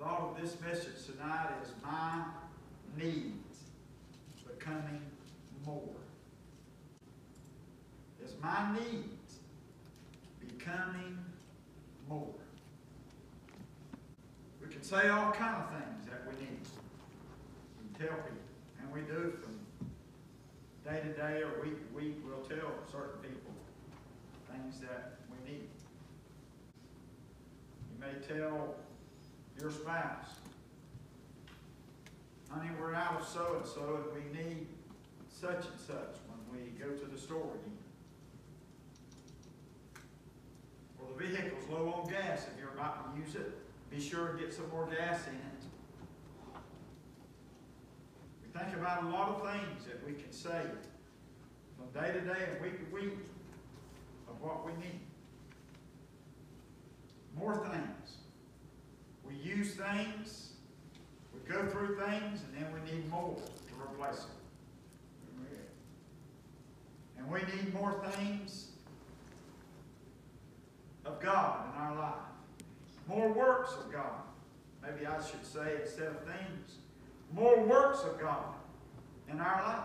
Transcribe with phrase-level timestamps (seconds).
[0.00, 2.24] thought of this message tonight is my
[2.96, 3.64] needs
[4.46, 5.02] becoming
[5.66, 5.94] more.
[8.24, 9.40] Is my needs
[10.40, 11.18] becoming
[12.08, 12.32] more?
[14.62, 16.60] We can say all kind of things that we need.
[17.76, 18.38] We can tell people,
[18.80, 19.58] and we do from
[20.82, 23.52] day to day or week to week, we'll tell certain people
[24.50, 25.68] things that we need.
[27.92, 28.76] You may tell
[29.60, 30.40] your spouse,
[32.48, 34.66] honey, we're out of so and so and we need
[35.28, 37.78] such and such when we go to the store again.
[40.98, 43.52] Or the vehicle's low on gas if you're about to use it.
[43.90, 46.60] Be sure to get some more gas in it.
[48.42, 50.62] We think about a lot of things that we can say
[51.76, 53.18] from day to day and week to week
[54.28, 55.00] of what we need.
[57.36, 58.19] More things.
[59.30, 60.50] We use things,
[61.32, 64.30] we go through things, and then we need more to replace them.
[67.18, 68.68] And we need more things
[71.04, 72.14] of God in our life.
[73.06, 74.22] More works of God.
[74.82, 76.76] Maybe I should say instead of things,
[77.32, 78.54] more works of God
[79.30, 79.84] in our life.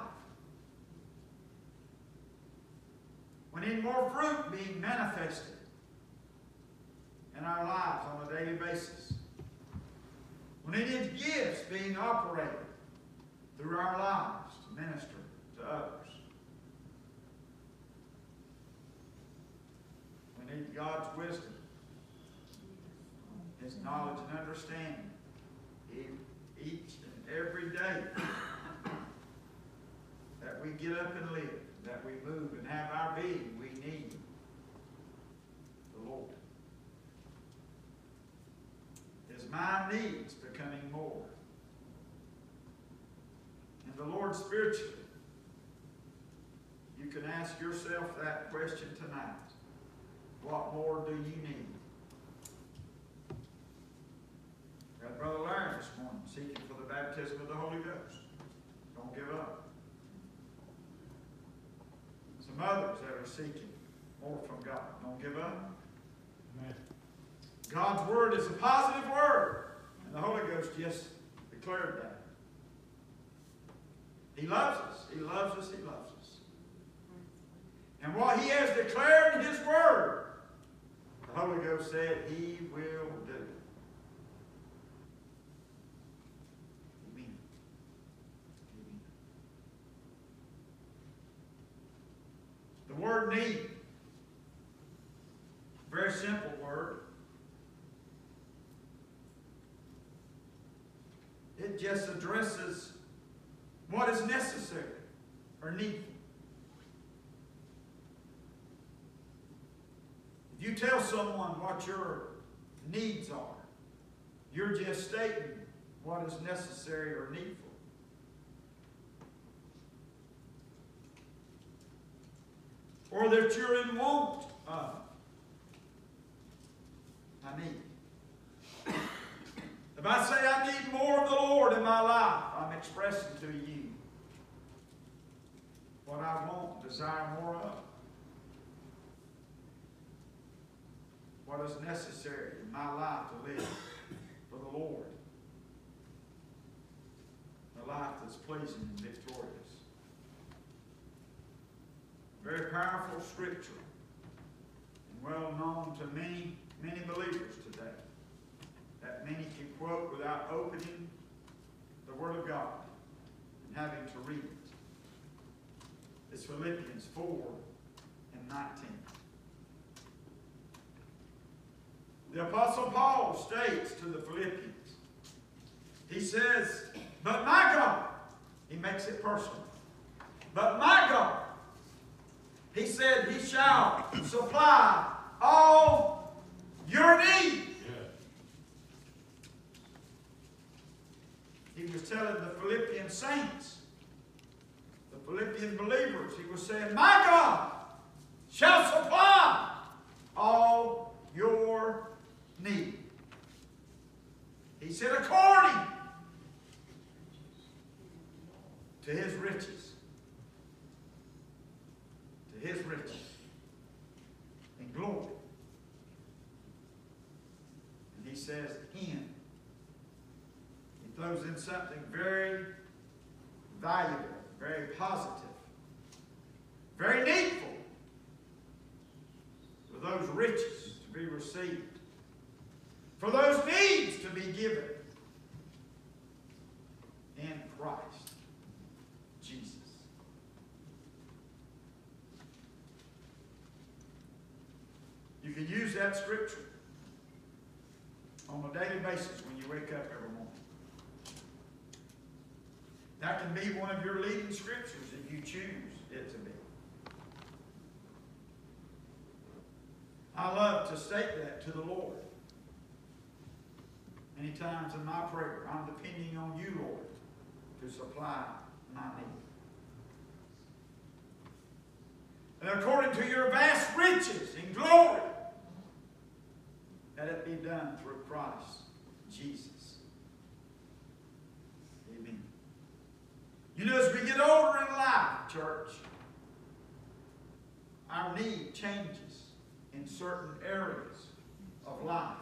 [3.54, 5.54] We need more fruit being manifested
[7.38, 9.14] in our lives on a daily basis.
[10.68, 12.54] We need gifts being operated
[13.58, 15.16] through our lives to minister
[15.58, 16.08] to others.
[20.40, 21.54] We need God's wisdom,
[23.64, 25.12] His knowledge and understanding
[26.66, 28.04] each and every day
[30.44, 34.16] that we get up and live, that we move and have our being, we need
[35.94, 36.32] the Lord.
[39.36, 41.24] Is my needs becoming more?
[43.88, 44.92] And the Lord spiritually,
[47.00, 49.34] you can ask yourself that question tonight.
[50.44, 51.66] What more do you need?
[55.02, 58.20] Got Brother Larry this morning seeking for the baptism of the Holy Ghost.
[58.96, 59.70] Don't give up.
[62.40, 63.70] Some others that are seeking
[64.22, 64.84] more from God.
[65.04, 65.72] Don't give up.
[66.60, 66.76] Amen.
[67.76, 69.66] God's word is a positive word.
[70.06, 71.04] And the Holy Ghost just
[71.52, 72.22] declared that.
[74.38, 75.06] He loves us.
[75.14, 75.70] He loves us.
[75.76, 76.30] He loves us.
[78.02, 80.28] And what He has declared in His word,
[81.34, 83.34] the Holy Ghost said He will do.
[92.88, 93.60] The word need,
[95.92, 97.02] very simple word.
[101.78, 102.94] Just addresses
[103.90, 104.84] what is necessary
[105.62, 106.04] or needful.
[110.58, 112.30] If you tell someone what your
[112.92, 113.56] needs are,
[114.54, 115.52] you're just stating
[116.04, 117.56] what is necessary or needful.
[123.12, 124.96] Or that you're in want of.
[127.46, 127.85] I need.
[130.06, 133.48] If I say I need more of the Lord in my life, I'm expressing to
[133.48, 133.90] you
[136.06, 137.72] what I want, desire more of.
[141.48, 143.68] What is necessary in my life to live
[144.52, 145.08] for the Lord.
[147.84, 149.50] A life that's pleasing and victorious.
[152.44, 153.72] Very powerful scripture
[155.10, 157.90] and well known to many, many believers today
[159.06, 161.08] that many can quote without opening
[162.08, 162.68] the Word of God
[163.68, 165.88] and having to read it.
[166.34, 167.24] It's Philippians 4
[168.34, 168.66] and 19.
[172.34, 174.90] The Apostle Paul states to the Philippians,
[176.10, 176.86] he says,
[177.24, 178.08] But my God,
[178.70, 179.64] he makes it personal,
[180.54, 181.44] but my God,
[182.74, 186.36] he said, He shall supply all
[186.90, 187.65] your needs
[191.86, 193.78] He was telling the Philippian saints,
[195.12, 197.72] the Philippian believers, he was saying, My God
[198.50, 199.72] shall supply
[200.36, 202.08] all your
[202.60, 202.98] need.
[204.80, 205.80] He said, according
[209.06, 209.94] to his riches.
[212.54, 213.34] To his riches
[214.80, 215.34] and glory.
[218.18, 219.35] And he says, in
[221.18, 222.66] those in something very
[223.82, 224.26] valuable,
[224.60, 225.50] very positive,
[226.98, 227.70] very needful
[229.92, 232.00] for those riches to be received,
[233.18, 234.84] for those needs to be given
[237.38, 238.34] in Christ
[239.42, 239.72] Jesus.
[245.44, 246.60] You can use that scripture
[248.50, 250.55] on a daily basis when you wake up every morning.
[253.26, 256.52] That can be one of your leading scriptures if you choose it to be.
[260.38, 262.18] I love to state that to the Lord.
[264.38, 267.02] Many times in my prayer, I'm depending on you, Lord,
[267.82, 268.44] to supply
[268.94, 269.26] my need.
[272.62, 275.22] And according to your vast riches and glory,
[277.18, 278.84] let it be done through Christ
[279.32, 279.98] Jesus.
[282.16, 282.44] Amen.
[283.78, 285.90] You know, as we get older in life, church,
[288.10, 289.52] our need changes
[289.94, 291.28] in certain areas
[291.86, 292.38] of life.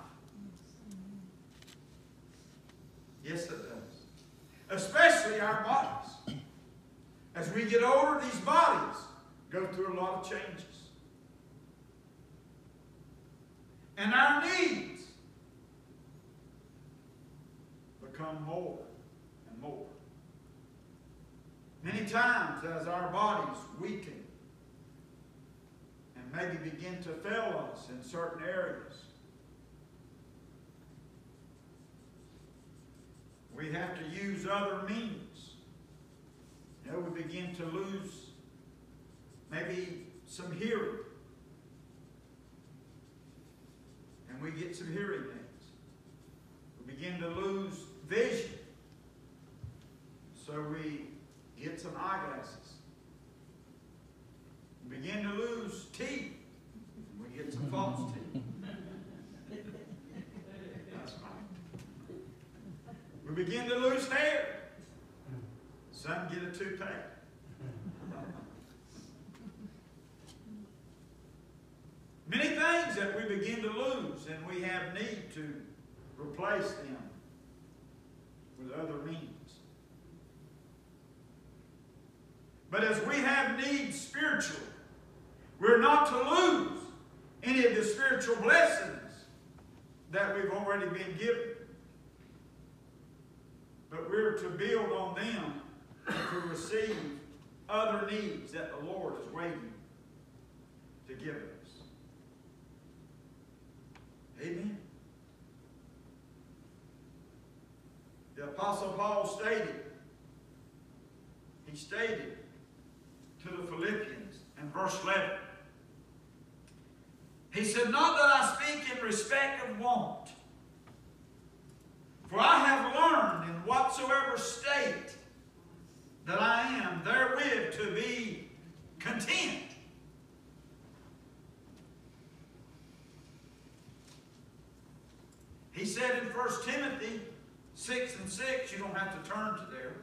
[3.23, 4.81] Yes, it does.
[4.83, 6.39] Especially our bodies.
[7.35, 8.97] As we get older, these bodies
[9.49, 10.89] go through a lot of changes.
[13.97, 15.03] And our needs
[18.01, 18.79] become more
[19.49, 19.85] and more.
[21.83, 24.23] Many times, as our bodies weaken
[26.15, 29.03] and maybe begin to fail us in certain areas,
[33.53, 35.55] we have to use other means.
[36.85, 38.29] You know, we begin to lose
[39.51, 40.99] maybe some hearing.
[44.29, 45.65] And we get some hearing aids.
[46.79, 47.77] We begin to lose
[48.07, 48.51] vision.
[50.45, 51.12] So we
[51.63, 52.73] get some eyeglasses.
[54.83, 56.33] We begin to lose teeth.
[57.21, 58.43] We get some false teeth.
[60.93, 62.95] That's right.
[63.27, 64.59] We begin to lose hair.
[65.93, 66.83] Some get a toupee.
[72.27, 75.61] Many things that we begin to lose, and we have need to
[76.17, 76.97] replace them
[78.59, 79.33] with other means.
[82.73, 84.59] But as we have needs spiritually,
[85.63, 86.79] we're not to lose
[87.41, 88.99] any of the spiritual blessings
[90.11, 91.51] that we've already been given.
[93.89, 95.61] But we're to build on them
[96.07, 96.97] to receive
[97.69, 99.71] other needs that the Lord is waiting
[101.07, 101.87] to give us.
[104.41, 104.77] Amen.
[108.35, 109.75] The Apostle Paul stated,
[111.65, 112.37] he stated
[113.43, 115.29] to the Philippians in verse 11,
[117.53, 120.29] he said, Not that I speak in respect of want,
[122.29, 125.15] for I have learned in whatsoever state
[126.25, 128.49] that I am therewith to be
[128.99, 129.59] content.
[135.73, 137.21] He said in 1 Timothy
[137.75, 139.93] 6 and 6, you don't have to turn to there.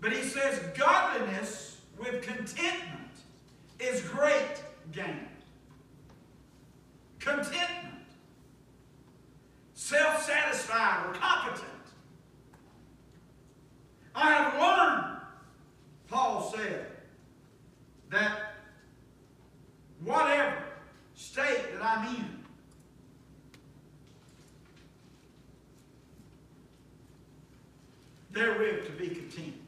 [0.00, 3.10] But he says, godliness with contentment
[3.78, 4.62] is great
[4.92, 5.29] gain.
[7.20, 7.94] Contentment.
[9.74, 11.68] Self-satisfied or competent.
[14.14, 15.20] I have learned,
[16.08, 16.86] Paul said,
[18.10, 18.54] that
[20.02, 20.64] whatever
[21.14, 22.44] state that I'm in,
[28.32, 29.59] therewith to be content.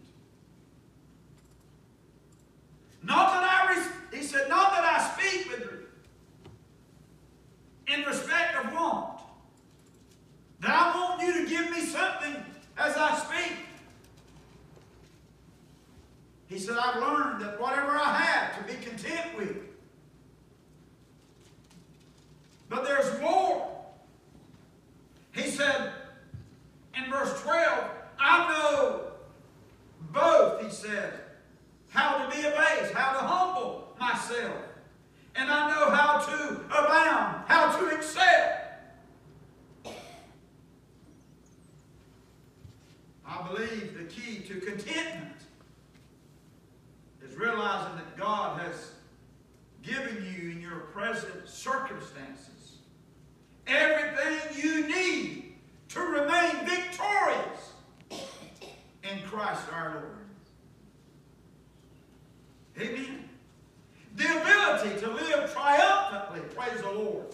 [66.20, 67.26] praise the Lord,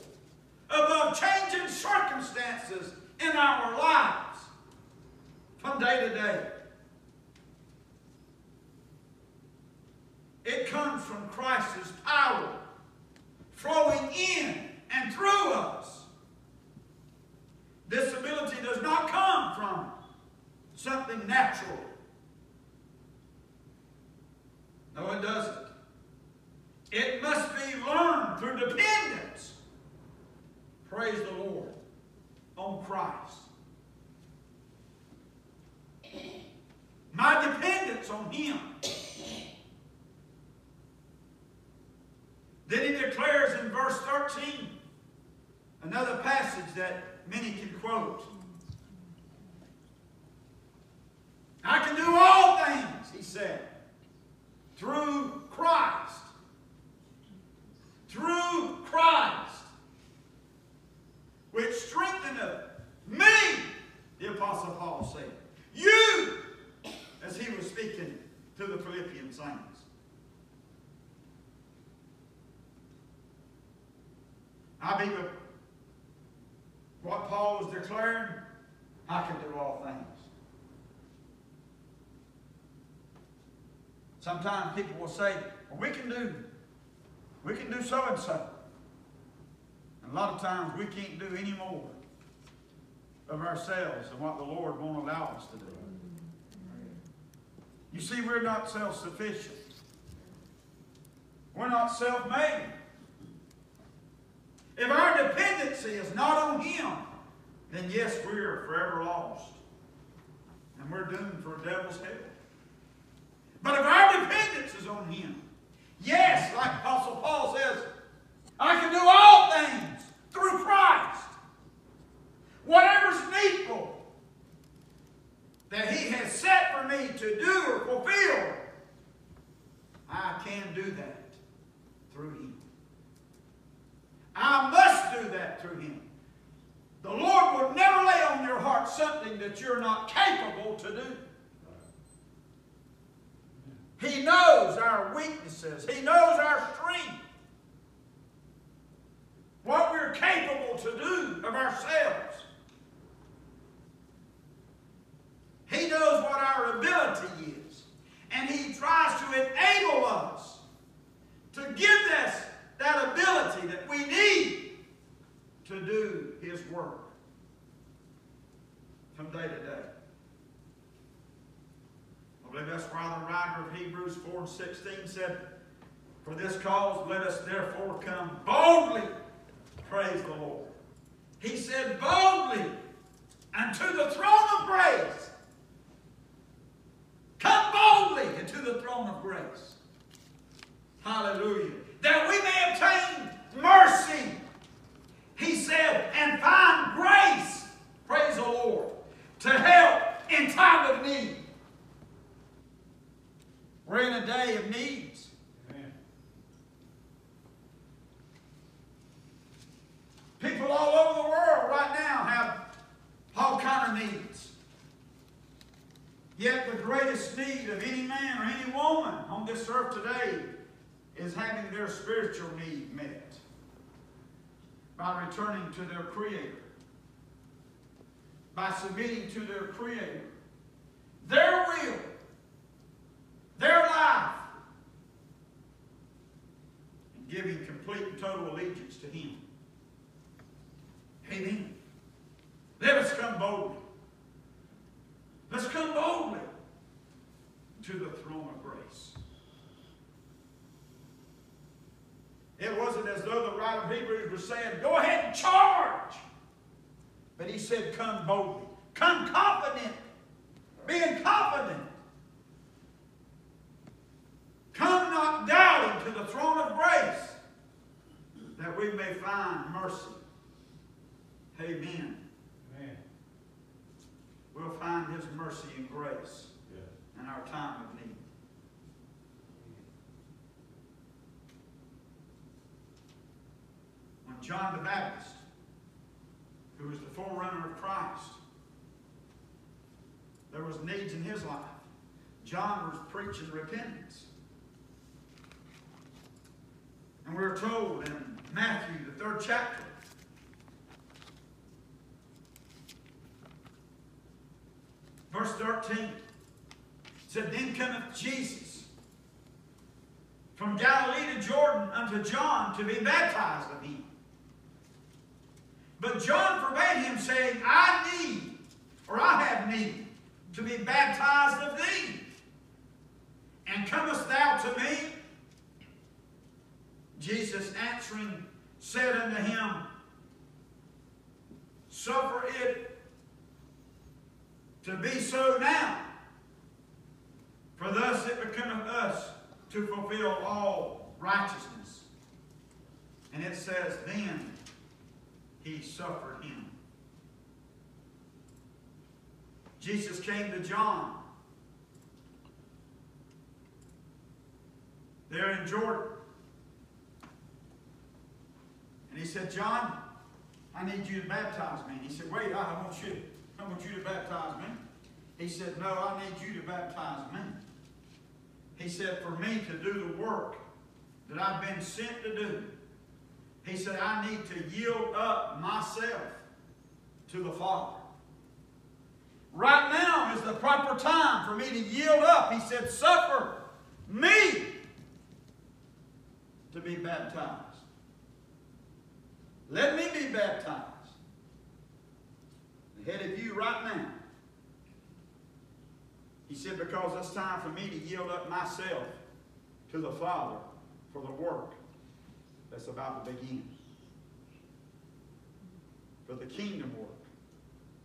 [0.70, 4.38] above changing circumstances in our lives
[5.58, 6.40] from day to day.
[10.44, 12.54] It comes from Christ's power
[13.52, 14.54] flowing in
[14.90, 16.04] and through us.
[17.88, 19.92] This ability does not come from
[20.74, 21.78] something natural.
[24.94, 25.67] No, it doesn't.
[26.90, 29.54] It must be learned through dependence.
[30.90, 31.68] Praise the Lord
[32.56, 33.36] on Christ.
[37.12, 38.58] My dependence on Him.
[42.68, 44.68] Then he declares in verse 13,
[45.84, 48.22] another passage that many can quote.
[51.64, 53.60] I can do all things, he said,
[54.76, 56.27] through Christ.
[58.08, 59.64] Through Christ,
[61.52, 62.62] which strengtheneth
[63.06, 63.26] me,
[64.18, 65.30] the Apostle Paul said.
[65.74, 66.38] You,
[67.24, 68.18] as he was speaking
[68.56, 69.78] to the Philippian saints.
[74.82, 75.12] I mean,
[77.02, 78.32] what Paul was declaring,
[79.08, 80.18] I can do all things.
[84.20, 85.34] Sometimes people will say,
[85.70, 86.34] well, we can do,
[87.44, 88.48] we can do so and so.
[90.02, 91.88] And a lot of times we can't do any more
[93.28, 95.64] of ourselves than what the Lord won't allow us to do.
[97.92, 99.54] You see, we're not self-sufficient.
[101.54, 102.66] We're not self-made.
[104.76, 106.92] If our dependency is not on Him,
[107.72, 109.52] then yes, we're forever lost.
[110.80, 112.12] And we're doomed for a devil's hell.
[113.62, 115.42] But if our dependence is on Him,
[116.02, 117.78] yes, like Apostle Paul says,
[118.60, 121.24] I can do all things through Christ.
[122.64, 124.06] Whatever's needful
[125.70, 128.52] that He has set for me to do or fulfill,
[130.10, 131.34] I can do that
[132.12, 132.54] through Him.
[134.34, 136.00] I must do that through Him.
[137.02, 141.16] The Lord will never lay on your heart something that you're not capable to do.
[144.00, 145.88] He knows our weaknesses.
[145.88, 147.24] He knows our strength.
[149.64, 152.36] What we're capable to do of ourselves.
[155.66, 157.82] He knows what our ability is.
[158.30, 160.58] And He tries to enable us
[161.54, 162.40] to give us
[162.78, 164.70] that ability that we need
[165.66, 167.00] to do His work
[169.16, 169.97] from day to day.
[172.58, 175.38] Believe that's why the writer of Hebrews 4 and 16 said,
[176.24, 179.02] For this cause let us therefore come boldly,
[179.88, 180.66] praise the Lord.
[181.38, 182.64] He said, boldly
[183.56, 185.30] unto the throne of grace.
[187.38, 189.74] Come boldly into the throne of grace.
[191.04, 191.70] Hallelujah.
[192.00, 194.32] That we may obtain mercy.
[195.36, 197.68] He said, and find grace,
[198.08, 198.88] praise the Lord,
[199.40, 201.36] to help in time of need.
[203.88, 205.28] We're in a day of needs.
[205.70, 205.92] Amen.
[210.40, 212.76] People all over the world right now have
[213.34, 214.50] all kind of needs.
[216.36, 220.42] Yet the greatest need of any man or any woman on this earth today
[221.16, 223.32] is having their spiritual need met
[224.98, 226.58] by returning to their Creator,
[228.54, 230.20] by submitting to their Creator,
[231.26, 231.94] their will,
[233.58, 234.30] their life,
[237.16, 239.36] and giving complete and total allegiance to Him.
[241.32, 241.74] Amen.
[242.80, 243.76] Let us come boldly.
[245.50, 246.40] Let's come boldly
[247.84, 249.12] to the throne of grace.
[252.58, 256.14] It wasn't as though the writer of Hebrews was saying, go ahead and charge.
[257.36, 258.66] But he said, come boldly.
[258.94, 259.94] Come confident.
[260.86, 261.82] Being confident.
[264.72, 267.32] Come not doubting to the throne of grace
[268.56, 270.06] that we may find mercy.
[271.60, 272.16] Amen.
[272.76, 272.96] Amen.
[274.54, 277.20] We'll find his mercy and grace yeah.
[277.20, 278.14] in our time of need.
[284.24, 285.34] When John the Baptist,
[286.76, 288.22] who was the forerunner of Christ,
[290.52, 291.64] there was needs in his life.
[292.44, 294.26] John was preaching repentance.
[297.28, 299.82] And we're told in Matthew, the third chapter,
[305.30, 306.08] Verse 13
[307.28, 308.84] said, Then cometh Jesus
[310.56, 314.02] from Galilee to Jordan unto John to be baptized of him.
[316.00, 318.58] But John forbade him, saying, I need,
[319.06, 320.06] or I have need,
[320.54, 322.20] to be baptized of thee.
[323.66, 324.98] And comest thou to me?
[327.18, 328.44] Jesus answering
[328.78, 329.70] said unto him,
[331.88, 332.98] Suffer it
[334.84, 336.00] to be so now,
[337.76, 339.30] for thus it becometh us
[339.70, 342.04] to fulfill all righteousness.
[343.34, 344.52] And it says, Then
[345.62, 346.70] he suffered him.
[349.80, 351.14] Jesus came to John
[355.30, 356.17] there in Jordan.
[359.18, 359.98] And he said, John,
[360.76, 361.98] I need you to baptize me.
[362.06, 363.20] He said, Wait, I want you,
[363.58, 364.66] I want you to baptize me.
[365.38, 367.40] He said, No, I need you to baptize me.
[368.76, 370.54] He said, For me to do the work
[371.28, 372.62] that I've been sent to do.
[373.64, 376.22] He said, I need to yield up myself
[377.32, 377.96] to the Father.
[379.52, 382.52] Right now is the proper time for me to yield up.
[382.52, 383.62] He said, Suffer
[384.08, 384.62] me
[386.72, 387.67] to be baptized.
[389.70, 390.84] Let me be baptized.
[393.06, 394.06] Ahead of you right now.
[396.48, 399.04] He said, because it's time for me to yield up myself
[399.92, 400.56] to the Father
[401.12, 401.72] for the work
[402.70, 403.62] that's about to begin.
[406.26, 407.08] For the kingdom work.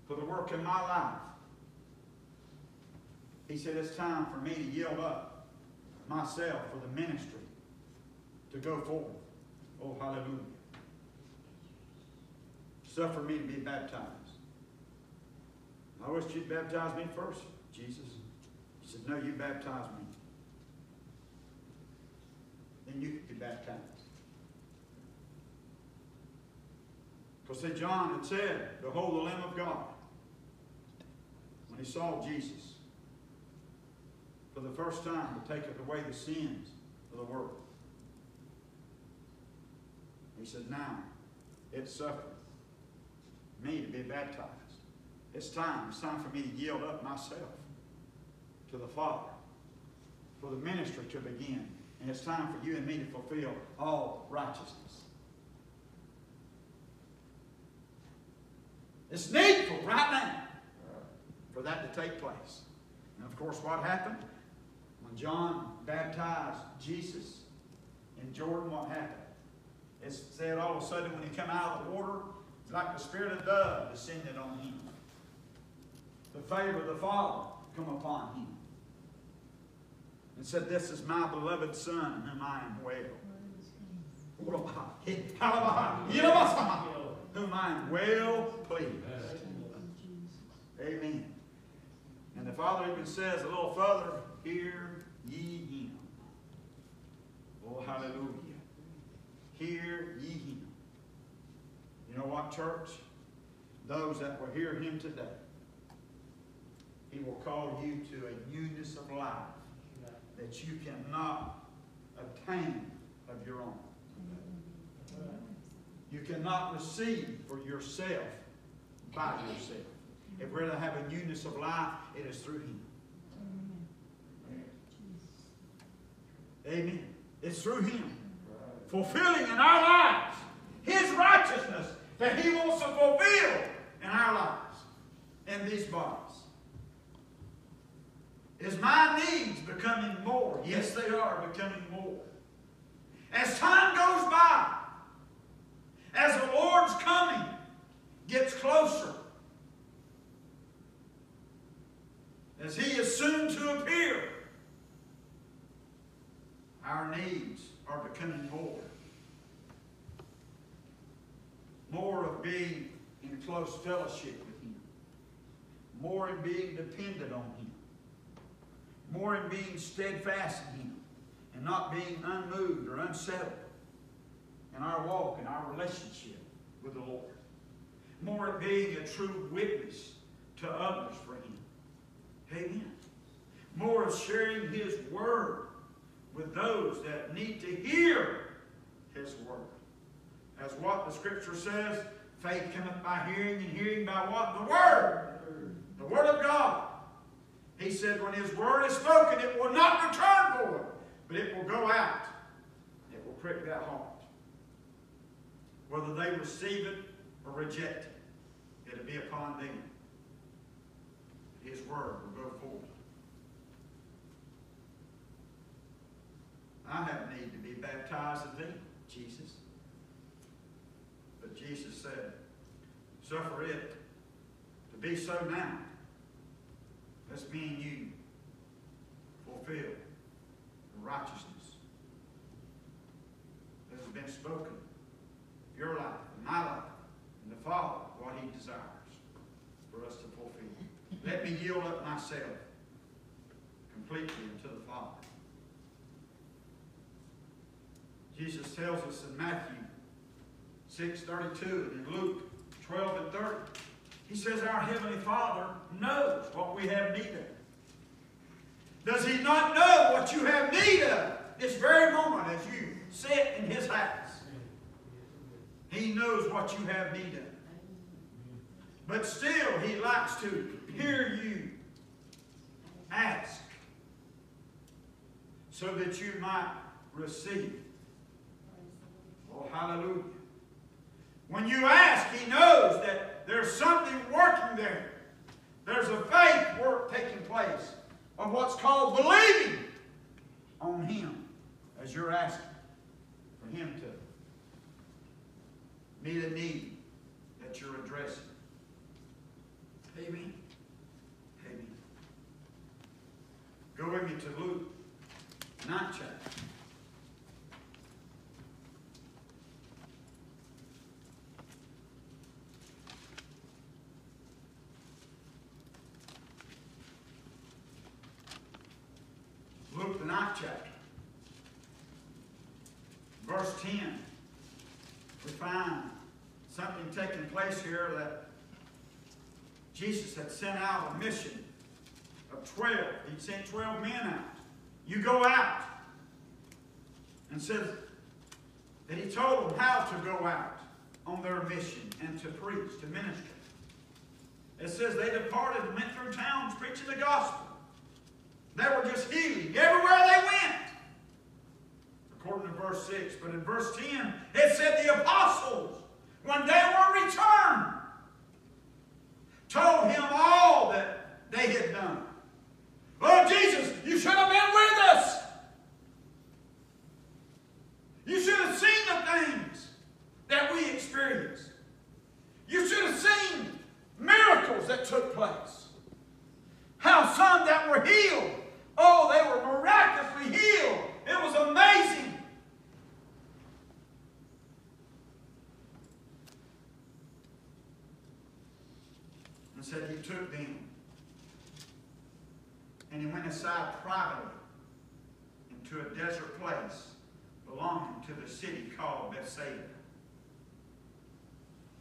[0.07, 1.19] For the work in my life.
[3.47, 5.47] He said, it's time for me to yield up
[6.09, 7.39] myself for the ministry
[8.51, 9.15] to go forward.
[9.81, 10.52] Oh, hallelujah.
[12.93, 14.03] Suffer me to be baptized.
[16.05, 17.39] I wish you'd baptize me first,
[17.73, 18.19] Jesus.
[18.81, 20.05] He said, No, you baptize me.
[22.85, 23.79] Then you can be baptized.
[27.41, 27.75] Because St.
[27.75, 29.85] John had said, Behold the Lamb of God.
[31.69, 32.75] When he saw Jesus
[34.53, 36.67] for the first time to take away the sins
[37.11, 37.55] of the world.
[40.39, 40.99] He said, Now
[41.71, 42.42] it suffereth
[43.63, 44.49] me to be baptized.
[45.33, 45.89] It's time.
[45.89, 47.49] It's time for me to yield up myself
[48.71, 49.29] to the Father
[50.39, 51.67] for the ministry to begin.
[52.01, 55.03] And it's time for you and me to fulfill all righteousness.
[59.09, 60.43] It's needful right now
[61.53, 62.61] for that to take place.
[63.17, 64.17] And of course, what happened?
[65.01, 67.41] When John baptized Jesus
[68.21, 69.21] in Jordan, what happened?
[70.01, 72.19] It said all of a sudden when he came out of the water,
[72.73, 74.79] like the spirit of dove descended on him.
[76.33, 78.47] The favor of the Father come upon him.
[80.35, 82.95] And said, This is my beloved Son, whom I am well.
[87.33, 88.89] Whom I am well pleased.
[90.81, 91.25] Amen.
[92.35, 95.99] And the Father even says a little further, Hear ye him.
[97.65, 98.59] Oh, hallelujah.
[99.53, 100.62] Hear ye him.
[102.13, 102.89] You know what, church?
[103.87, 105.23] Those that will hear him today,
[107.09, 109.27] he will call you to a newness of life
[110.37, 111.65] that you cannot
[112.19, 112.91] obtain
[113.29, 113.77] of your own.
[116.11, 118.23] You cannot receive for yourself
[119.15, 119.81] by yourself.
[120.39, 122.79] If we're to have a newness of life, it is through Him.
[126.67, 127.07] Amen.
[127.41, 128.17] It's through Him.
[128.87, 130.37] Fulfilling in our lives
[130.83, 131.87] His righteousness
[132.23, 133.51] that He wants to fulfill
[134.01, 134.77] in our lives,
[135.45, 136.37] in these bodies.
[138.61, 140.63] Is my needs becoming more?
[140.65, 142.15] Yes, they are becoming more.
[143.33, 144.73] As time goes by,
[146.15, 147.45] as the Lord's coming
[148.29, 149.15] gets closer,
[152.63, 154.23] as He is soon to appear,
[156.85, 158.79] our needs are becoming more.
[161.93, 162.89] More of being
[163.21, 164.75] in close fellowship with Him.
[166.01, 167.71] More in being dependent on Him.
[169.11, 170.95] More in being steadfast in Him
[171.53, 173.51] and not being unmoved or unsettled
[174.75, 176.39] in our walk and our relationship
[176.83, 177.31] with the Lord.
[178.23, 180.13] More in being a true witness
[180.61, 181.57] to others for Him.
[182.55, 182.91] Amen.
[183.75, 185.67] More of sharing His Word
[186.33, 188.47] with those that need to hear
[189.13, 189.59] His Word.
[190.61, 191.99] As what the Scripture says,
[192.39, 194.59] faith cometh by hearing, and hearing by what?
[194.59, 195.39] The Word.
[195.97, 196.87] The Word of God.
[197.77, 200.85] He said, when His word is spoken, it will not return void,
[201.27, 202.21] but it will go out.
[203.13, 204.01] It will prick that heart.
[205.89, 206.97] Whether they receive it
[207.45, 209.83] or reject it, it'll be upon them.
[211.63, 212.83] His word will go forth.
[216.89, 218.65] I have need to be baptized of thee,
[219.09, 219.53] Jesus.
[221.67, 222.33] Jesus said,
[223.21, 223.95] Suffer it
[224.91, 225.79] to be so now.
[227.29, 228.07] Let's me and you
[229.45, 229.91] fulfill
[230.93, 231.77] the righteousness
[233.89, 234.73] that has been spoken.
[235.77, 236.83] Your life, and my life,
[237.43, 238.77] and the Father, what He desires
[239.91, 240.69] for us to fulfill.
[241.25, 242.43] Let me yield up myself
[243.93, 245.09] completely unto the Father.
[248.37, 249.77] Jesus tells us in Matthew
[250.95, 252.51] 6 32 and in Luke
[252.85, 253.55] 12 and 30.
[254.27, 255.65] He says, Our Heavenly Father
[255.99, 257.45] knows what we have need of.
[259.03, 263.55] Does He not know what you have need of this very moment as you sit
[263.57, 264.41] in His house?
[265.89, 267.45] He knows what you have need of.
[269.07, 271.71] But still, He likes to hear you
[273.11, 273.61] ask
[275.71, 276.71] so that you might
[277.15, 277.81] receive.
[279.51, 280.23] Oh, hallelujah.
[281.53, 285.11] When you ask, He knows that there's something working there.
[285.85, 287.93] There's a faith work taking place
[288.39, 289.77] of what's called believing
[290.81, 291.45] on Him
[292.01, 292.65] as you're asking
[293.61, 294.07] for Him to
[296.27, 296.97] meet a need
[297.61, 298.41] that you're addressing.
[300.17, 300.55] Amen.
[301.67, 301.87] Amen.
[303.95, 304.91] Go with me to Luke
[305.87, 306.63] 9 chapter.
[319.95, 320.89] Luke, the ninth chapter.
[323.45, 324.19] Verse 10.
[325.45, 326.03] We find
[326.69, 328.45] something taking place here that
[329.93, 331.63] Jesus had sent out a mission
[332.51, 332.97] of 12.
[333.33, 334.39] He sent 12 men out.
[335.07, 335.81] You go out.
[337.51, 337.87] And says
[339.07, 340.77] that he told them how to go out
[341.27, 343.43] on their mission and to preach, to minister.
[344.79, 347.72] It says they departed and went through towns preaching the gospel.
[348.75, 350.81] They were just healing everywhere they went.
[352.39, 353.35] According to verse 6.
[353.41, 356.01] But in verse 10, it said the apostles,
[356.43, 357.93] when they were returned,
[359.69, 362.23] told him all that they had done.
[363.21, 365.39] Oh, Jesus, you should have been with us.
[368.25, 369.87] You should have seen the things
[370.47, 371.69] that we experienced.
[372.67, 373.79] You should have seen
[374.19, 375.87] miracles that took place.
[376.97, 378.51] How some that were healed,
[378.97, 380.99] oh, they were miraculously healed.
[381.27, 382.33] It was amazing.
[389.75, 390.79] And said he took them
[393.11, 394.49] and he went aside privately
[395.69, 397.09] into a desert place
[397.67, 399.83] belonging to the city called Bethsaida.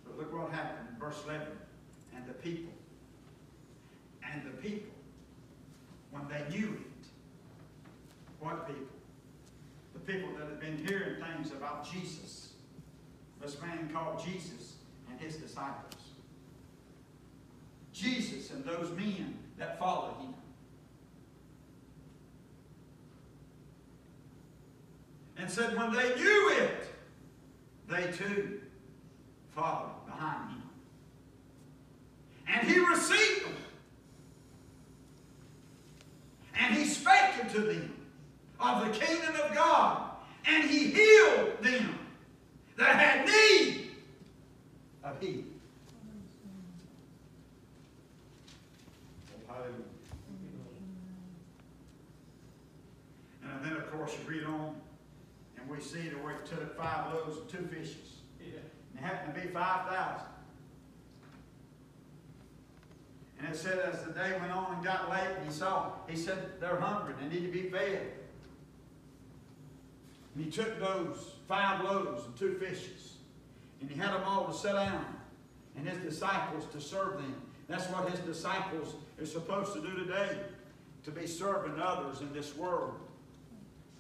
[0.05, 1.47] But look what happened in verse 11.
[2.15, 2.73] And the people,
[4.31, 4.91] and the people,
[6.11, 7.07] when they knew it,
[8.41, 8.87] what people?
[9.95, 12.53] The people that had been hearing things about Jesus.
[13.41, 14.75] This man called Jesus
[15.11, 15.95] and his disciples.
[17.93, 20.35] Jesus and those men that followed him.
[25.37, 26.87] And said, when they knew it,
[27.89, 28.61] they too
[29.55, 30.63] followed behind him.
[32.47, 33.57] And he received them.
[36.59, 37.95] And he spake unto them
[38.61, 40.12] of the kingdom of God.
[40.45, 41.99] And he healed them
[42.77, 43.91] that had need
[45.05, 45.61] of healing.
[49.49, 49.75] Oh, hallelujah.
[53.45, 54.75] And then, of course, you read on,
[55.57, 58.21] and we see that where it took five loaves and two fishes.
[58.41, 58.59] Yeah.
[58.97, 60.27] And it happened to be 5,000.
[63.39, 66.17] And it said as the day went on and got late, and he saw, he
[66.17, 68.13] said, they're hungry, they need to be fed.
[70.35, 73.17] And he took those five loaves and two fishes,
[73.81, 75.05] and he had them all to sit down,
[75.77, 77.35] and his disciples to serve them.
[77.69, 80.37] That's what his disciples are supposed to do today,
[81.05, 82.95] to be serving others in this world,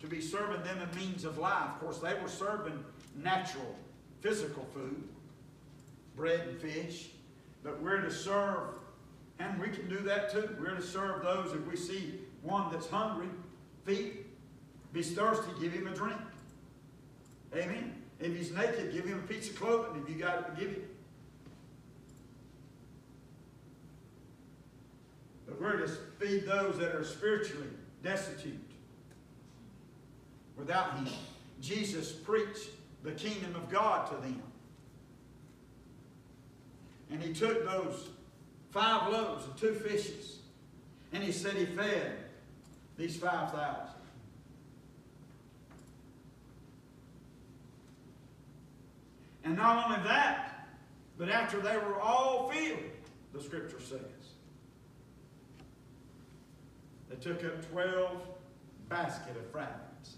[0.00, 1.70] to be serving them a means of life.
[1.74, 2.82] Of course, they were serving
[3.16, 3.76] natural,
[4.20, 5.02] physical food,
[6.16, 7.08] bread and fish,
[7.62, 8.74] but we're to serve
[9.38, 10.56] And we can do that too.
[10.60, 13.28] We're to serve those if we see one that's hungry,
[13.84, 14.21] feed.
[14.92, 16.20] If he's thirsty, give him a drink.
[17.57, 17.94] Amen.
[18.20, 20.83] If he's naked, give him a piece of clothing if you got it give him.
[25.46, 25.88] But we're to
[26.20, 27.68] feed those that are spiritually
[28.02, 28.61] destitute
[30.57, 31.09] without him.
[31.61, 32.68] Jesus preached
[33.02, 34.42] the kingdom of God to them.
[37.11, 38.09] And he took those
[38.70, 40.38] five loaves and two fishes,
[41.12, 42.16] and he said he fed
[42.96, 43.91] these 5,000.
[49.44, 50.68] And not only that,
[51.18, 52.78] but after they were all filled,
[53.33, 54.00] the scripture says,
[57.09, 58.16] they took up 12
[58.88, 60.16] basket of fragments.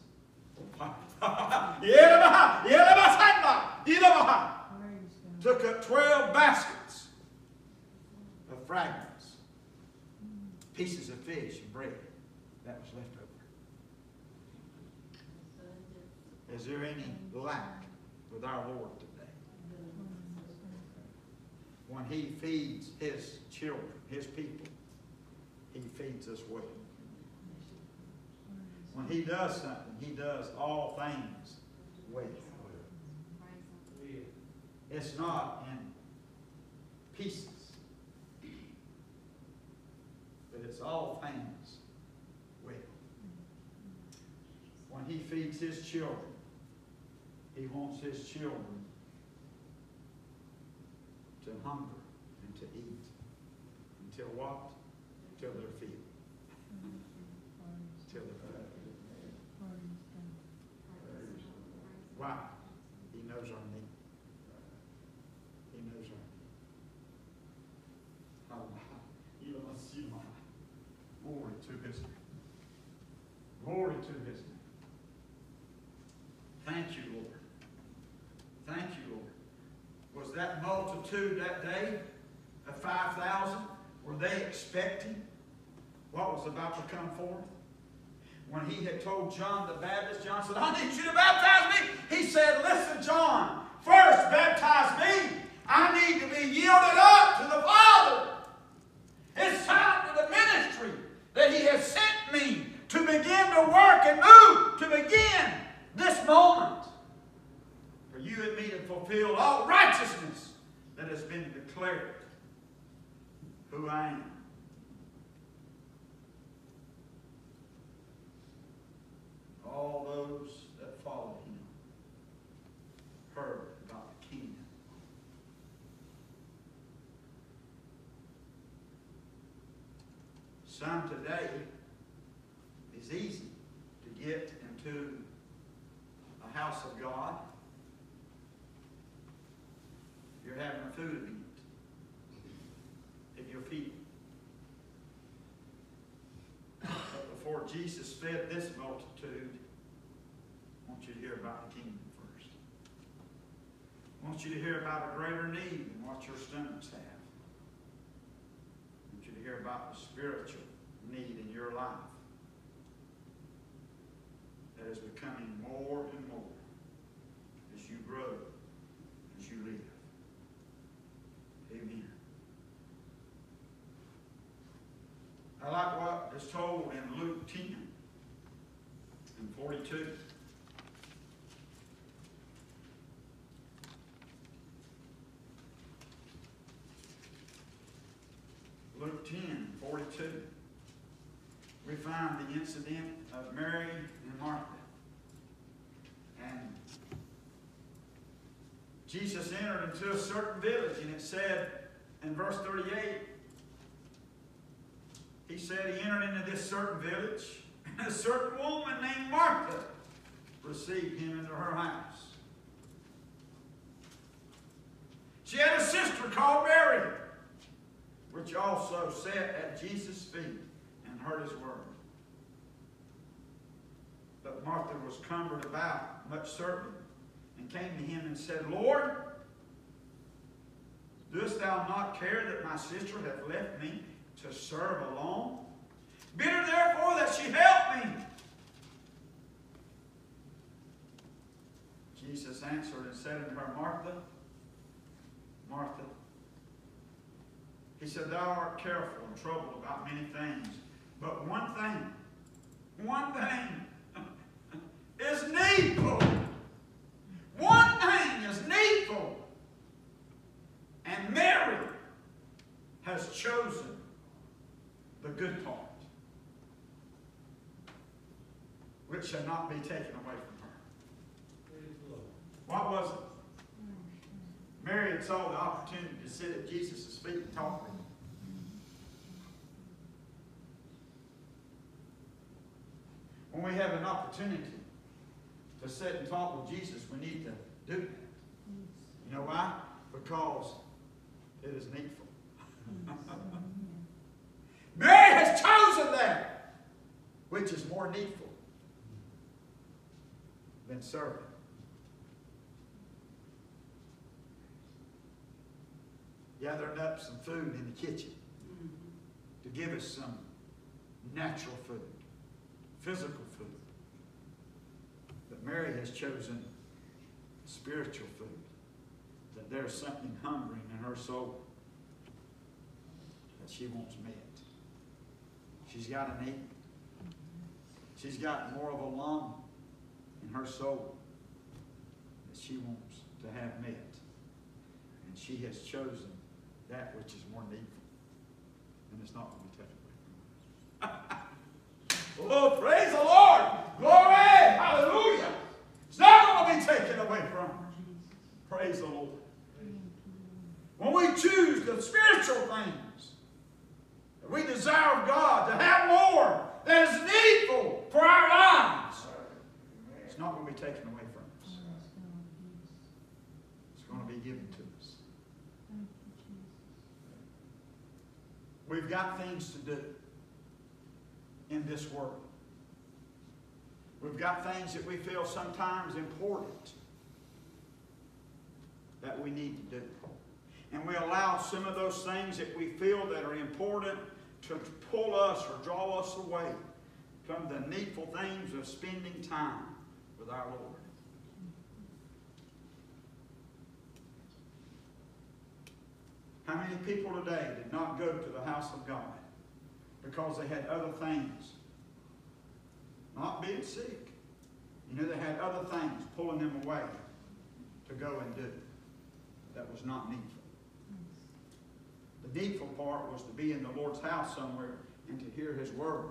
[5.42, 7.08] took up 12 baskets
[8.50, 9.32] of fragments,
[10.74, 11.94] pieces of fish and bread
[12.64, 13.24] that was left over.
[16.56, 17.84] Is there any lack
[18.32, 18.90] with our Lord?
[21.94, 24.66] When He feeds His children, His people,
[25.72, 26.62] He feeds us well.
[28.94, 31.54] When He does something, He does all things
[32.10, 32.24] well.
[34.90, 35.78] It's not in
[37.16, 37.48] pieces,
[40.52, 41.76] but it's all things
[42.64, 42.74] well.
[44.90, 46.18] When He feeds His children,
[47.54, 48.84] He wants His children
[51.44, 52.00] to hunger
[52.42, 53.06] and to eat.
[54.06, 54.58] Until what?
[55.34, 56.04] Until they're filled.
[58.10, 58.94] Till they're filled.
[62.16, 62.36] Why?
[63.12, 63.90] He knows our need.
[65.72, 66.34] He knows our need.
[71.24, 72.10] Glory to his name.
[73.64, 74.60] Glory to his name.
[76.66, 77.38] Thank you, Lord.
[78.66, 79.32] Thank you, Lord.
[80.14, 80.62] Was that
[81.14, 81.98] multitude that day
[82.68, 83.58] of 5,000,
[84.04, 85.22] were they expecting
[86.12, 87.44] what was about to come forth?
[88.50, 91.88] When he had told John the Baptist, John said, I need you to baptize me.
[92.16, 95.38] He said, Listen, John, first baptize me.
[95.66, 98.30] I need to be yielded up to the Father.
[99.36, 100.90] It's time for the ministry
[101.32, 105.54] that he has sent me to begin to work and move, to begin
[105.96, 106.84] this moment
[108.12, 110.53] for you and me to fulfill all righteousness
[110.96, 112.14] that has been declared
[113.70, 114.24] who I am.
[119.66, 121.58] All those that follow him
[123.34, 124.54] heard about the kingdom.
[130.66, 131.50] Some today
[132.96, 133.48] is easy
[134.04, 135.18] to get into
[136.44, 137.34] a house of God.
[140.54, 141.36] You're having a food event.
[143.36, 143.92] If you'll feed.
[146.80, 149.50] But before Jesus fed this multitude,
[150.86, 152.50] I want you to hear about the kingdom first.
[154.22, 157.00] I want you to hear about a greater need than what your stomachs have.
[159.10, 160.62] I want you to hear about the spiritual
[161.10, 161.88] need in your life
[164.78, 166.52] that is becoming more and more
[167.76, 168.38] as you grow,
[169.40, 169.93] as you live.
[171.74, 172.04] Amen.
[175.64, 177.76] I like what is told in Luke 10
[179.40, 180.08] and 42.
[189.00, 190.42] Luke 10, 42.
[191.86, 194.64] We find the incident of Mary and Martha.
[196.42, 196.74] And
[199.14, 201.68] Jesus entered into a certain village, and it said
[202.24, 203.20] in verse 38,
[205.46, 207.62] he said he entered into this certain village,
[207.96, 209.78] and a certain woman named Martha
[210.64, 212.24] received him into her house.
[215.44, 217.08] She had a sister called Mary,
[218.32, 221.86] which also sat at Jesus' feet and heard his word.
[224.42, 226.90] But Martha was cumbered about much serving,
[227.58, 229.12] and came to him and said, Lord,
[231.32, 234.02] dost thou not care that my sister hath left me
[234.42, 235.58] to serve alone?
[236.36, 238.24] Bid her therefore that she help me.
[242.20, 244.12] Jesus answered and said unto her, Martha,
[245.70, 246.02] Martha,
[248.00, 250.68] He said, Thou art careful and troubled about many things,
[251.20, 254.22] but one thing, one thing
[255.20, 256.20] is needful.
[257.58, 259.36] One thing is needful.
[261.04, 261.76] And Mary
[263.02, 263.96] has chosen
[265.22, 265.78] the good part,
[269.08, 270.74] which shall not be taken away from her.
[272.66, 273.18] What was it?
[274.84, 277.98] Mary had saw the opportunity to sit at Jesus' feet and talk with him.
[283.52, 284.73] When we have an opportunity
[285.84, 287.52] to sit and talk with Jesus, we need to
[287.94, 288.08] do that.
[289.28, 289.74] You know why?
[290.12, 290.72] Because
[291.62, 292.26] it is needful.
[294.96, 296.76] Mary has chosen that,
[297.50, 298.48] which is more needful
[300.88, 301.42] than serving.
[306.62, 308.30] Gathering up some food in the kitchen
[309.64, 310.38] to give us some
[311.34, 312.00] natural food,
[313.02, 313.66] physical food.
[315.64, 316.64] Mary has chosen
[317.66, 318.48] spiritual food,
[319.54, 321.60] that there's something hungering in her soul
[323.60, 324.34] that she wants met.
[325.88, 326.60] She's got a need.
[328.20, 329.54] She's got more of a longing
[330.42, 331.16] in her soul
[332.50, 333.96] that she wants to have met.
[335.26, 336.32] And she has chosen
[336.90, 338.02] that which is more needful.
[339.12, 341.36] And it's not going to be taken away.
[342.40, 343.62] oh, praise the Lord!
[343.98, 344.34] Glory!
[344.34, 345.52] Hallelujah!
[346.08, 347.88] It's not going to be taken away from her.
[348.68, 349.30] Praise the Lord.
[350.98, 353.32] When we choose the spiritual things,
[354.42, 359.16] that we desire God to have more that is needful for our lives.
[360.26, 361.78] It's not going to be taken away from us.
[363.96, 365.12] It's going to be given to us.
[368.88, 370.04] We've got things to do
[371.70, 372.40] in this world.
[374.20, 376.92] We've got things that we feel sometimes important
[379.22, 380.06] that we need to do.
[380.92, 384.18] And we allow some of those things that we feel that are important
[384.68, 384.76] to
[385.10, 386.70] pull us or draw us away
[387.46, 389.82] from the needful things of spending time
[390.38, 390.94] with our Lord.
[396.66, 399.32] How many people today did not go to the house of God
[400.24, 401.72] because they had other things?
[403.36, 404.28] Not being sick.
[405.10, 407.02] You know, they had other things pulling them away
[408.08, 408.72] to go and do
[409.74, 410.48] that was not needful.
[412.44, 415.90] The needful part was to be in the Lord's house somewhere and to hear His
[415.92, 416.26] word.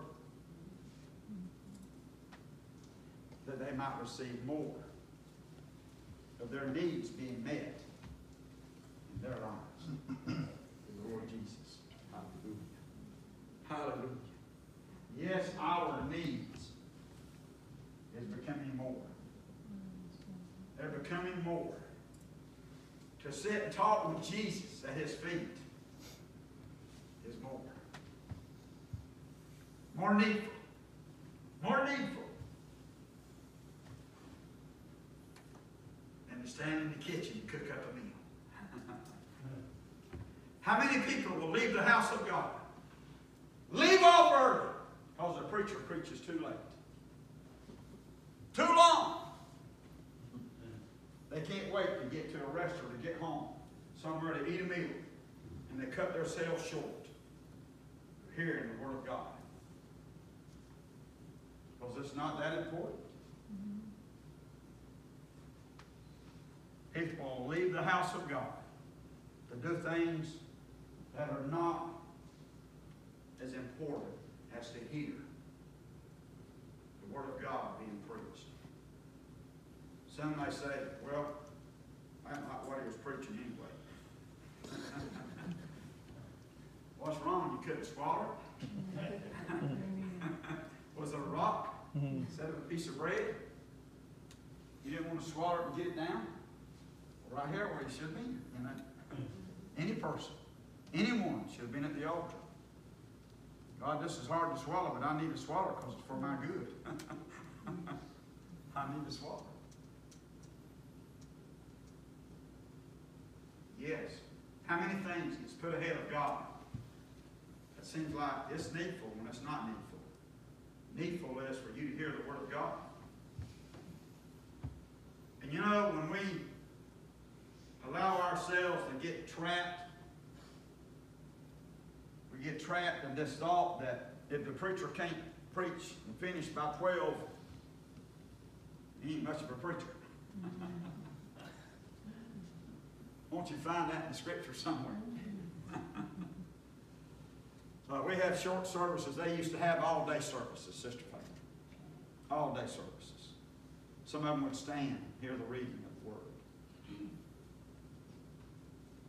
[3.45, 4.73] That they might receive more
[6.41, 7.79] of their needs being met
[9.15, 10.17] in their lives.
[10.27, 11.62] the Lord Jesus.
[13.73, 14.07] Hallelujah.
[15.17, 16.67] Yes, our needs
[18.15, 18.95] is becoming more.
[20.77, 21.73] They're becoming more.
[23.23, 25.47] To sit and talk with Jesus at his feet
[27.27, 27.61] is more.
[29.95, 30.51] More needful.
[31.63, 32.23] More needful.
[36.29, 38.97] Than to stand in the kitchen and cook up a meal.
[40.61, 42.49] How many people will leave the house of God?
[43.73, 44.69] Leave off early
[45.17, 46.53] because the preacher preaches too late.
[48.53, 49.17] Too long.
[51.31, 53.47] They can't wait to get to a restaurant, to get home,
[53.99, 54.89] somewhere to eat a meal,
[55.71, 57.07] and they cut themselves short
[58.35, 59.27] hearing the Word of God.
[61.79, 62.99] Because it's not that important.
[66.93, 68.53] People leave the house of God
[69.49, 70.27] to do things
[71.17, 72.02] that are not
[73.45, 74.13] as important
[74.57, 75.13] as to hear
[77.01, 78.47] the Word of God being preached.
[80.15, 81.25] Some may say, well,
[82.25, 83.73] I don't like what he was preaching anyway.
[86.99, 87.59] What's wrong?
[87.59, 88.27] You couldn't swallow
[88.61, 89.21] it?
[90.97, 93.35] was it a rock instead of a piece of bread?
[94.85, 96.27] You didn't want to swallow it and get it down?
[97.31, 98.21] Right here where you should be.
[98.21, 98.69] You know?
[99.77, 100.33] Any person,
[100.93, 102.35] anyone should have been at the altar.
[103.83, 106.13] God, this is hard to swallow, but I need to swallow it because it's for
[106.13, 106.67] my good.
[108.75, 109.43] I need to swallow.
[113.77, 114.11] Yes.
[114.67, 116.43] How many things gets put ahead of God?
[117.77, 119.99] It seems like it's needful when it's not needful.
[120.95, 122.73] Needful is for you to hear the Word of God.
[125.41, 126.19] And you know, when we
[127.89, 129.82] allow ourselves to get trapped
[132.51, 135.17] trapped in this thought that if the preacher can't
[135.53, 137.15] preach and finish by twelve,
[139.01, 139.87] he ain't much of a preacher.
[143.31, 144.95] Won't you find that in the scripture somewhere?
[148.07, 149.15] We have short services.
[149.15, 151.21] They used to have all-day services, Sister Faith.
[152.31, 153.33] All-day services.
[154.05, 156.17] Some of them would stand, hear the reading of the Word.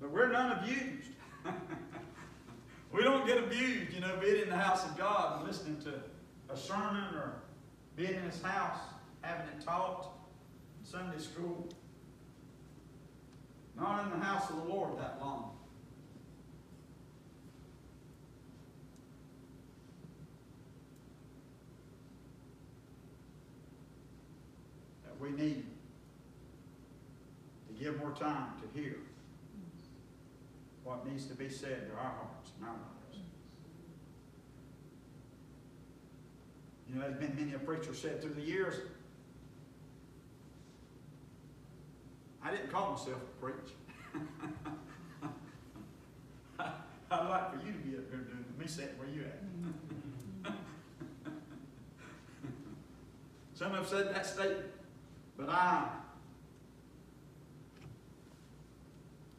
[0.00, 1.08] But we're none abused.
[2.94, 5.94] we don't get abused, you know, being in the house of God and listening to
[6.48, 7.42] a sermon or
[7.96, 8.78] being in His house,
[9.20, 10.12] having it taught
[10.78, 11.68] in Sunday school.
[13.76, 15.56] Not in the house of the Lord that long.
[25.04, 25.64] That we need
[27.66, 28.98] to give more time to hear
[30.84, 33.24] what needs to be said to our hearts and our lives.
[36.88, 38.74] You know, there's been many a preacher said through the years,
[42.42, 43.72] I didn't call myself a preach.
[47.10, 49.24] I'd like for you to be up here doing me sitting where you
[50.44, 50.52] at.
[53.54, 54.66] Some have said that statement,
[55.38, 55.88] but I,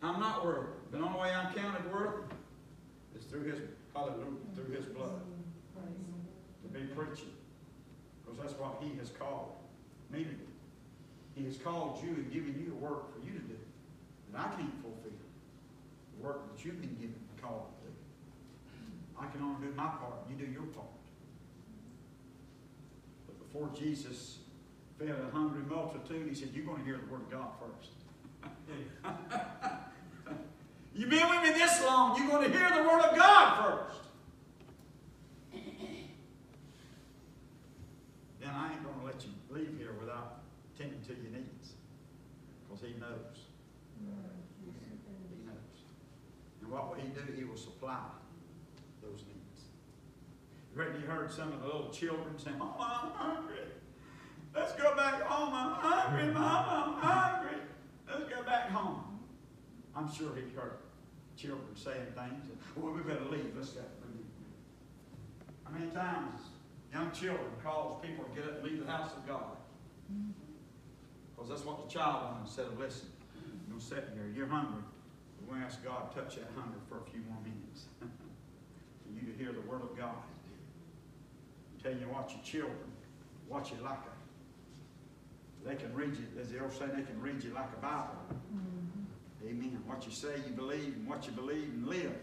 [0.01, 0.74] I'm not worthy.
[0.91, 2.23] The only way I'm counted worthy
[3.17, 3.59] is through His,
[3.93, 4.25] hallelujah,
[4.55, 5.21] through His blood,
[6.63, 7.33] to be preaching.
[8.23, 9.53] Because that's what He has called
[10.11, 10.47] me to do.
[11.35, 13.57] He has called you and given you a work for you to do
[14.31, 15.11] that I can't fulfill.
[16.17, 17.93] The work that you've been given and called to do.
[19.19, 20.87] I can only do my part, you do your part.
[23.25, 24.37] But before Jesus
[24.99, 27.91] fed a hungry multitude, he said, You're going to hear the word of God first.
[30.95, 33.99] You've been with me this long, you're going to hear the word of God first.
[38.39, 40.43] Then I ain't going to let you leave here without
[40.77, 41.73] tending to your needs.
[42.63, 43.43] Because he knows.
[43.99, 44.07] He
[45.45, 45.55] knows.
[46.61, 47.21] And what will he do?
[47.35, 47.99] He will supply
[49.03, 49.65] those needs.
[50.73, 53.59] Reckon you heard some of the little children saying, Oh, I'm hungry.
[54.55, 55.53] Let's go back home.
[55.53, 56.65] I'm hungry, Mom.
[56.69, 57.57] I'm hungry.
[58.07, 59.04] Let's go back home.
[59.95, 60.77] I'm sure he heard
[61.37, 62.45] children saying things.
[62.75, 63.53] Well, we better leave.
[63.55, 63.81] Let's go.
[65.63, 66.41] How many times
[66.93, 69.57] young children cause people to get up and leave the house of God?
[71.35, 73.11] Because that's what the child wanted instead of listening.
[73.69, 74.83] You're sitting here, you're hungry.
[75.41, 77.85] We're going to ask God to touch that hunger for a few more minutes.
[77.99, 80.15] for you to hear the Word of God.
[81.73, 82.91] I'm telling you what, your children,
[83.49, 87.43] watch it like a, they can read you, as the old saying, they can read
[87.43, 88.15] you like a Bible.
[89.47, 89.79] Amen.
[89.85, 92.13] What you say you believe and what you believe and live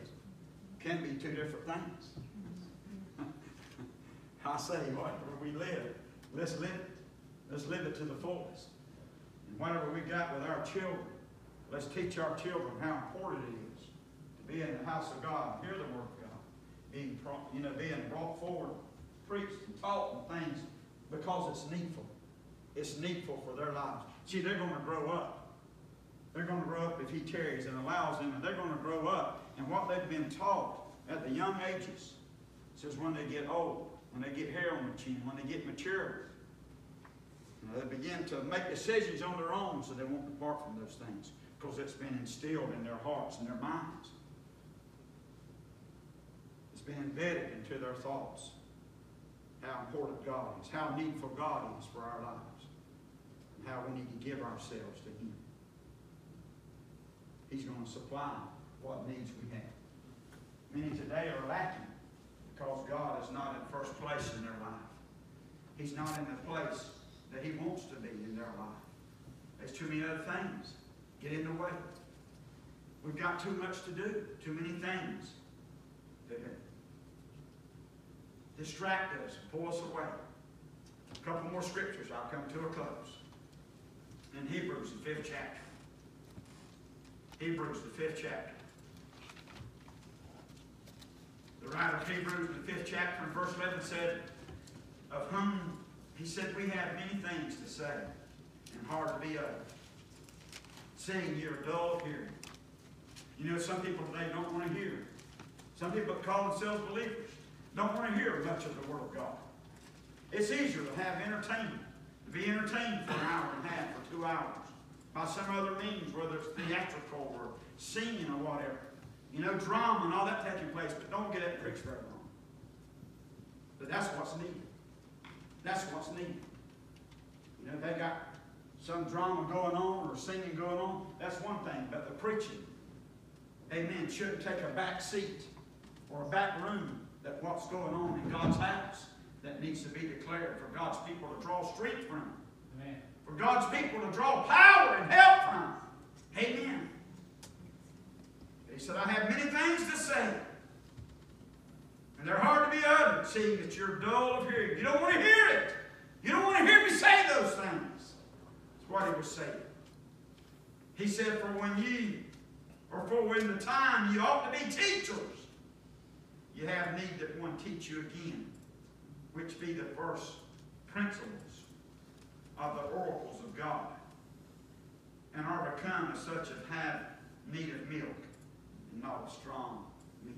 [0.80, 2.08] can be two different things.
[4.44, 5.94] I say, whatever we live,
[6.34, 6.90] let's live it.
[7.50, 8.66] Let's live it to the fullest.
[9.48, 10.98] And whatever we got with our children,
[11.70, 13.86] let's teach our children how important it is
[14.38, 16.40] to be in the house of God hear the word of God.
[16.92, 17.18] Being,
[17.54, 18.70] you know, being brought forward,
[19.28, 20.58] preached and taught and things
[21.10, 22.06] because it's needful.
[22.74, 24.04] It's needful for their lives.
[24.26, 25.41] See, they're going to grow up.
[26.34, 28.82] They're going to grow up if He tarries and allows them, and they're going to
[28.82, 29.52] grow up.
[29.58, 32.14] And what they've been taught at the young ages
[32.74, 35.66] says when they get old, when they get hair on their chin, when they get
[35.66, 36.22] mature,
[37.74, 41.30] they begin to make decisions on their own so they won't depart from those things
[41.58, 44.08] because it's been instilled in their hearts and their minds.
[46.72, 48.50] It's been embedded into their thoughts
[49.60, 52.66] how important God is, how needful God is for our lives,
[53.58, 55.32] and how we need to give ourselves to Him.
[57.52, 58.30] He's going to supply
[58.80, 59.62] what needs we have.
[60.74, 61.86] Many today are lacking
[62.54, 64.88] because God is not in first place in their life.
[65.76, 66.86] He's not in the place
[67.30, 68.82] that He wants to be in their life.
[69.58, 70.72] There's too many other things
[71.20, 71.70] get in the way.
[73.04, 75.32] We've got too much to do, too many things
[76.30, 76.40] that
[78.56, 80.04] distract us, pull us away.
[81.14, 83.18] A couple more scriptures, I'll come to a close.
[84.40, 85.60] In Hebrews, the fifth chapter.
[87.42, 88.52] Hebrews, the fifth chapter.
[91.60, 94.20] The writer of Hebrews, the fifth chapter, in verse 11 said,
[95.10, 95.78] Of whom,
[96.14, 97.90] he said, we have many things to say,
[98.78, 99.56] and hard to be uttered.
[100.96, 102.28] Seeing you're dull of hearing.
[103.40, 105.08] You know, some people today don't want to hear.
[105.74, 107.28] Some people call themselves believers
[107.74, 109.34] don't want to hear much of the Word of God.
[110.30, 111.80] It's easier to have entertainment,
[112.26, 114.61] to be entertained for an hour and a half or two hours
[115.14, 118.78] by some other means, whether it's theatrical or singing or whatever.
[119.32, 122.28] You know, drama and all that taking place, but don't get and preach very long.
[123.78, 124.62] But that's what's needed.
[125.62, 126.40] That's what's needed.
[127.60, 128.34] You know, they got
[128.80, 131.06] some drama going on or singing going on.
[131.18, 131.88] That's one thing.
[131.90, 132.64] But the preaching,
[133.72, 135.42] amen, shouldn't take a back seat
[136.10, 139.06] or a back room that what's going on in God's house
[139.42, 142.32] that needs to be declared for God's people to draw strength from.
[142.80, 142.96] Amen.
[143.26, 145.74] For God's people to draw power and help from.
[146.38, 146.88] Amen.
[148.72, 150.34] He said, I have many things to say.
[152.18, 154.78] And they're hard to be uttered, seeing that you're dull of hearing.
[154.78, 155.74] You don't want to hear it.
[156.22, 158.12] You don't want to hear me say those things.
[158.78, 159.48] That's what he was saying.
[160.94, 162.20] He said, For when ye,
[162.92, 165.18] or for when the time ye ought to be teachers,
[166.54, 168.46] you have need that one teach you again,
[169.32, 170.32] which be the first
[170.86, 171.51] principles
[172.62, 173.88] of the oracles of God,
[175.34, 177.00] and are become as such as have
[177.52, 178.22] need of milk,
[178.92, 179.86] and not of strong
[180.24, 180.36] meat.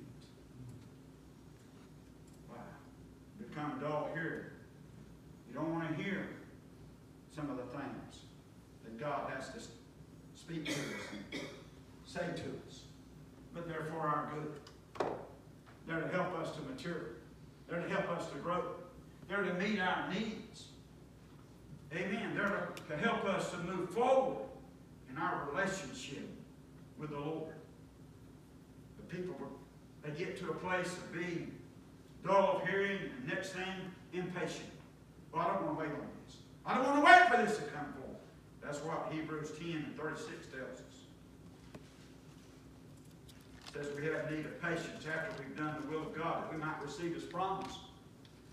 [2.49, 2.57] Wow.
[3.39, 4.45] Become dull hearing.
[5.49, 6.29] You don't want to hear
[7.35, 8.20] some of the things
[8.85, 9.61] that God has to
[10.35, 10.79] speak to us
[11.12, 11.41] and
[12.07, 12.81] say to us.
[13.53, 15.07] But they're for our good.
[15.87, 17.11] They're to help us to mature.
[17.68, 18.62] They're to help us to grow.
[19.29, 20.66] They're to meet our needs.
[21.97, 22.33] Amen.
[22.35, 24.39] They're to help us to move forward
[25.11, 26.29] in our relationship
[26.99, 27.53] with the Lord.
[28.97, 29.37] The people,
[30.03, 31.53] they get to a place of being
[32.25, 33.65] dull of hearing, and next thing,
[34.13, 34.71] impatient.
[35.33, 36.37] Well, I don't want to wait on this.
[36.67, 38.19] I don't want to wait for this to come forth.
[38.63, 40.81] That's what Hebrews 10 and 36 tells us.
[43.73, 46.59] Says we have need of patience after we've done the will of God, that we
[46.59, 47.73] might receive His promise.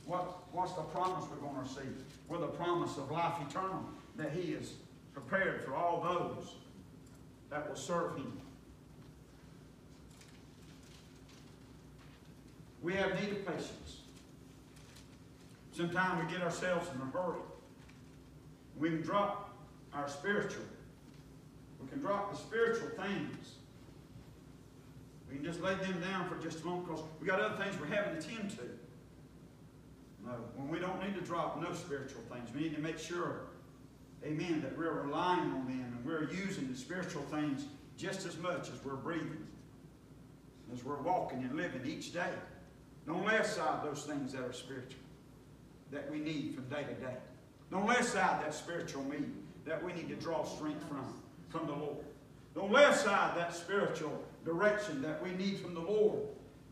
[0.06, 2.04] What, what's the promise we're going to receive?
[2.28, 3.86] Well, the promise of life eternal,
[4.18, 4.74] that He is
[5.14, 6.56] prepared for all those
[7.49, 8.39] that will serve Him.
[12.82, 13.99] We have need of patience.
[15.72, 17.39] Sometimes we get ourselves in a hurry.
[18.78, 19.56] We can drop
[19.93, 20.64] our spiritual.
[21.80, 23.56] We can drop the spiritual things.
[25.30, 27.80] We can just lay them down for just a moment because we got other things
[27.80, 28.80] we're having to tend to.
[30.26, 33.41] No, when we don't need to drop no spiritual things, we need to make sure,
[34.24, 37.65] amen, that we're relying on them and we're using the spiritual things
[37.97, 39.45] just as much as we're breathing,
[40.74, 42.34] as we're walking and living each day.
[43.07, 44.99] Don't lay aside those things that are spiritual
[45.91, 47.15] that we need from day to day.
[47.72, 49.32] Don't lay aside that spiritual need
[49.65, 52.03] that we need to draw strength from, from the Lord.
[52.55, 56.19] Don't lay aside that spiritual direction that we need from the Lord,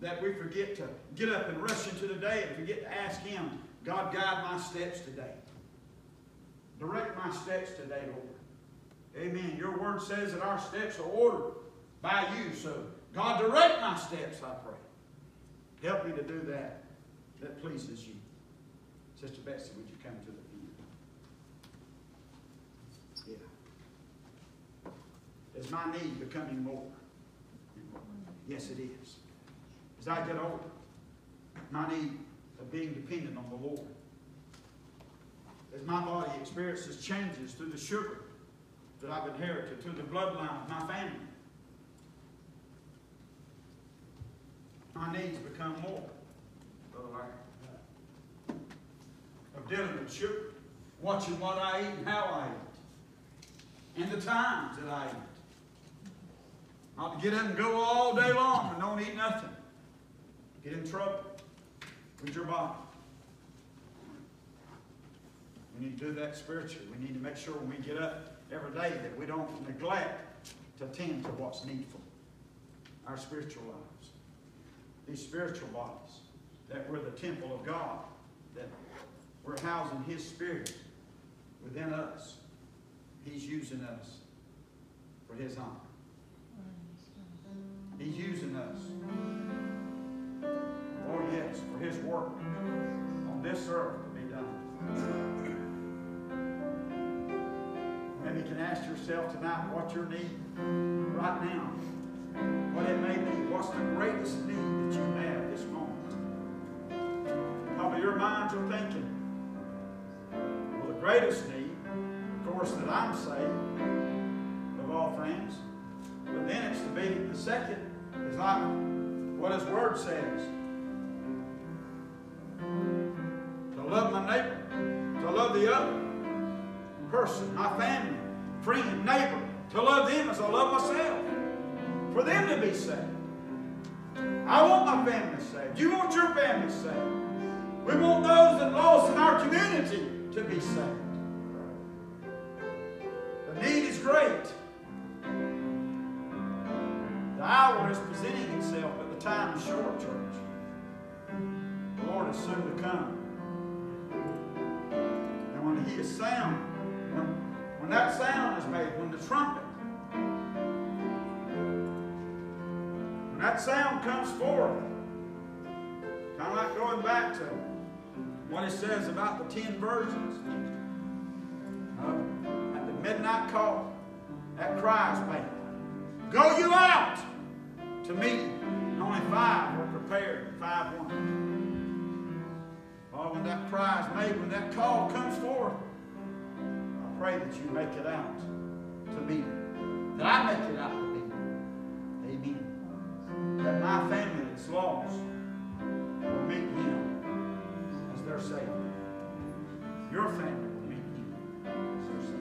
[0.02, 3.22] that we forget to get up and rush into the day and forget to ask
[3.22, 5.32] Him, God, guide my steps today.
[6.80, 8.28] Direct my steps today, Lord.
[9.18, 9.56] Amen.
[9.58, 11.54] Your word says that our steps are ordered
[12.02, 12.54] by you.
[12.56, 15.89] So, God, direct my steps, I pray.
[15.89, 16.84] Help me to do that
[17.41, 18.14] that pleases you.
[19.20, 20.38] Sister Betsy, would you come to the
[23.32, 23.36] end?
[25.56, 25.60] Yeah.
[25.60, 26.84] Is my need becoming more?
[28.47, 29.16] Yes, it is.
[30.00, 30.64] As I get older,
[31.72, 32.18] my need
[32.60, 33.88] of being dependent on the Lord.
[35.76, 38.22] As my body experiences changes through the sugar
[39.02, 41.20] that I've inherited, through the bloodline of my family,
[44.95, 46.04] my needs become more,
[46.91, 48.60] Brother Larry.
[49.56, 50.54] Of dealing with sugar,
[51.02, 56.10] watching what I eat and how I eat, and the times that I eat.
[56.97, 59.50] Not to get up and go all day long and don't eat nothing.
[60.64, 61.20] Get in trouble
[62.22, 62.74] with your body.
[65.78, 66.86] We need to do that spiritually.
[66.91, 70.49] We need to make sure when we get up every day that we don't neglect
[70.80, 72.01] to tend to what's needful.
[73.07, 74.12] Our spiritual lives.
[75.07, 76.20] These spiritual bodies.
[76.68, 77.99] That we're the temple of God.
[78.55, 78.68] That
[79.45, 80.74] we're housing His Spirit
[81.64, 82.36] within us.
[83.24, 84.18] He's using us
[85.28, 85.70] for His honor.
[87.97, 89.49] He's using us.
[90.44, 92.32] Oh, yes, for His work
[93.30, 94.46] on this earth to be done.
[98.24, 100.40] Maybe you can ask yourself tonight what your need
[101.16, 101.72] right now,
[102.74, 103.38] what it may be.
[103.52, 106.16] What's the greatest need that you have this moment?
[107.78, 109.08] Probably your minds are thinking,
[110.32, 113.82] well, the greatest need, of course, that I'm saved
[114.84, 115.54] of all things.
[116.26, 117.80] But then it's to be the second
[118.30, 118.62] is like
[119.40, 120.42] what His Word says.
[123.76, 126.00] To love my neighbor, to love the other
[127.10, 128.18] person, my family,
[128.62, 131.24] friend, neighbor, to love them as I love myself.
[132.14, 133.00] For them to be saved.
[134.48, 135.80] I want my family saved.
[135.80, 137.86] You want your family saved.
[137.86, 141.09] We want those that lost in our community to be saved.
[163.50, 164.78] That sound comes forth,
[166.38, 167.45] kind of like going back to
[168.47, 170.38] what it says about the ten virgins.
[172.00, 173.91] Uh, at the midnight call,
[174.56, 176.32] that cry is made.
[176.32, 177.18] Go you out
[178.06, 178.39] to meet.
[178.39, 182.45] And only five were prepared, five one.
[183.16, 185.74] Oh, when that cry is made, when that call comes forth,
[186.60, 188.39] I pray that you make it out
[189.08, 189.45] to meet.
[190.20, 191.09] That I make it out
[193.70, 195.16] that my family that's lost
[195.80, 197.22] will meet him
[198.16, 198.82] as their Savior.
[200.12, 201.26] Your family will meet you.
[202.02, 202.39] as their Savior.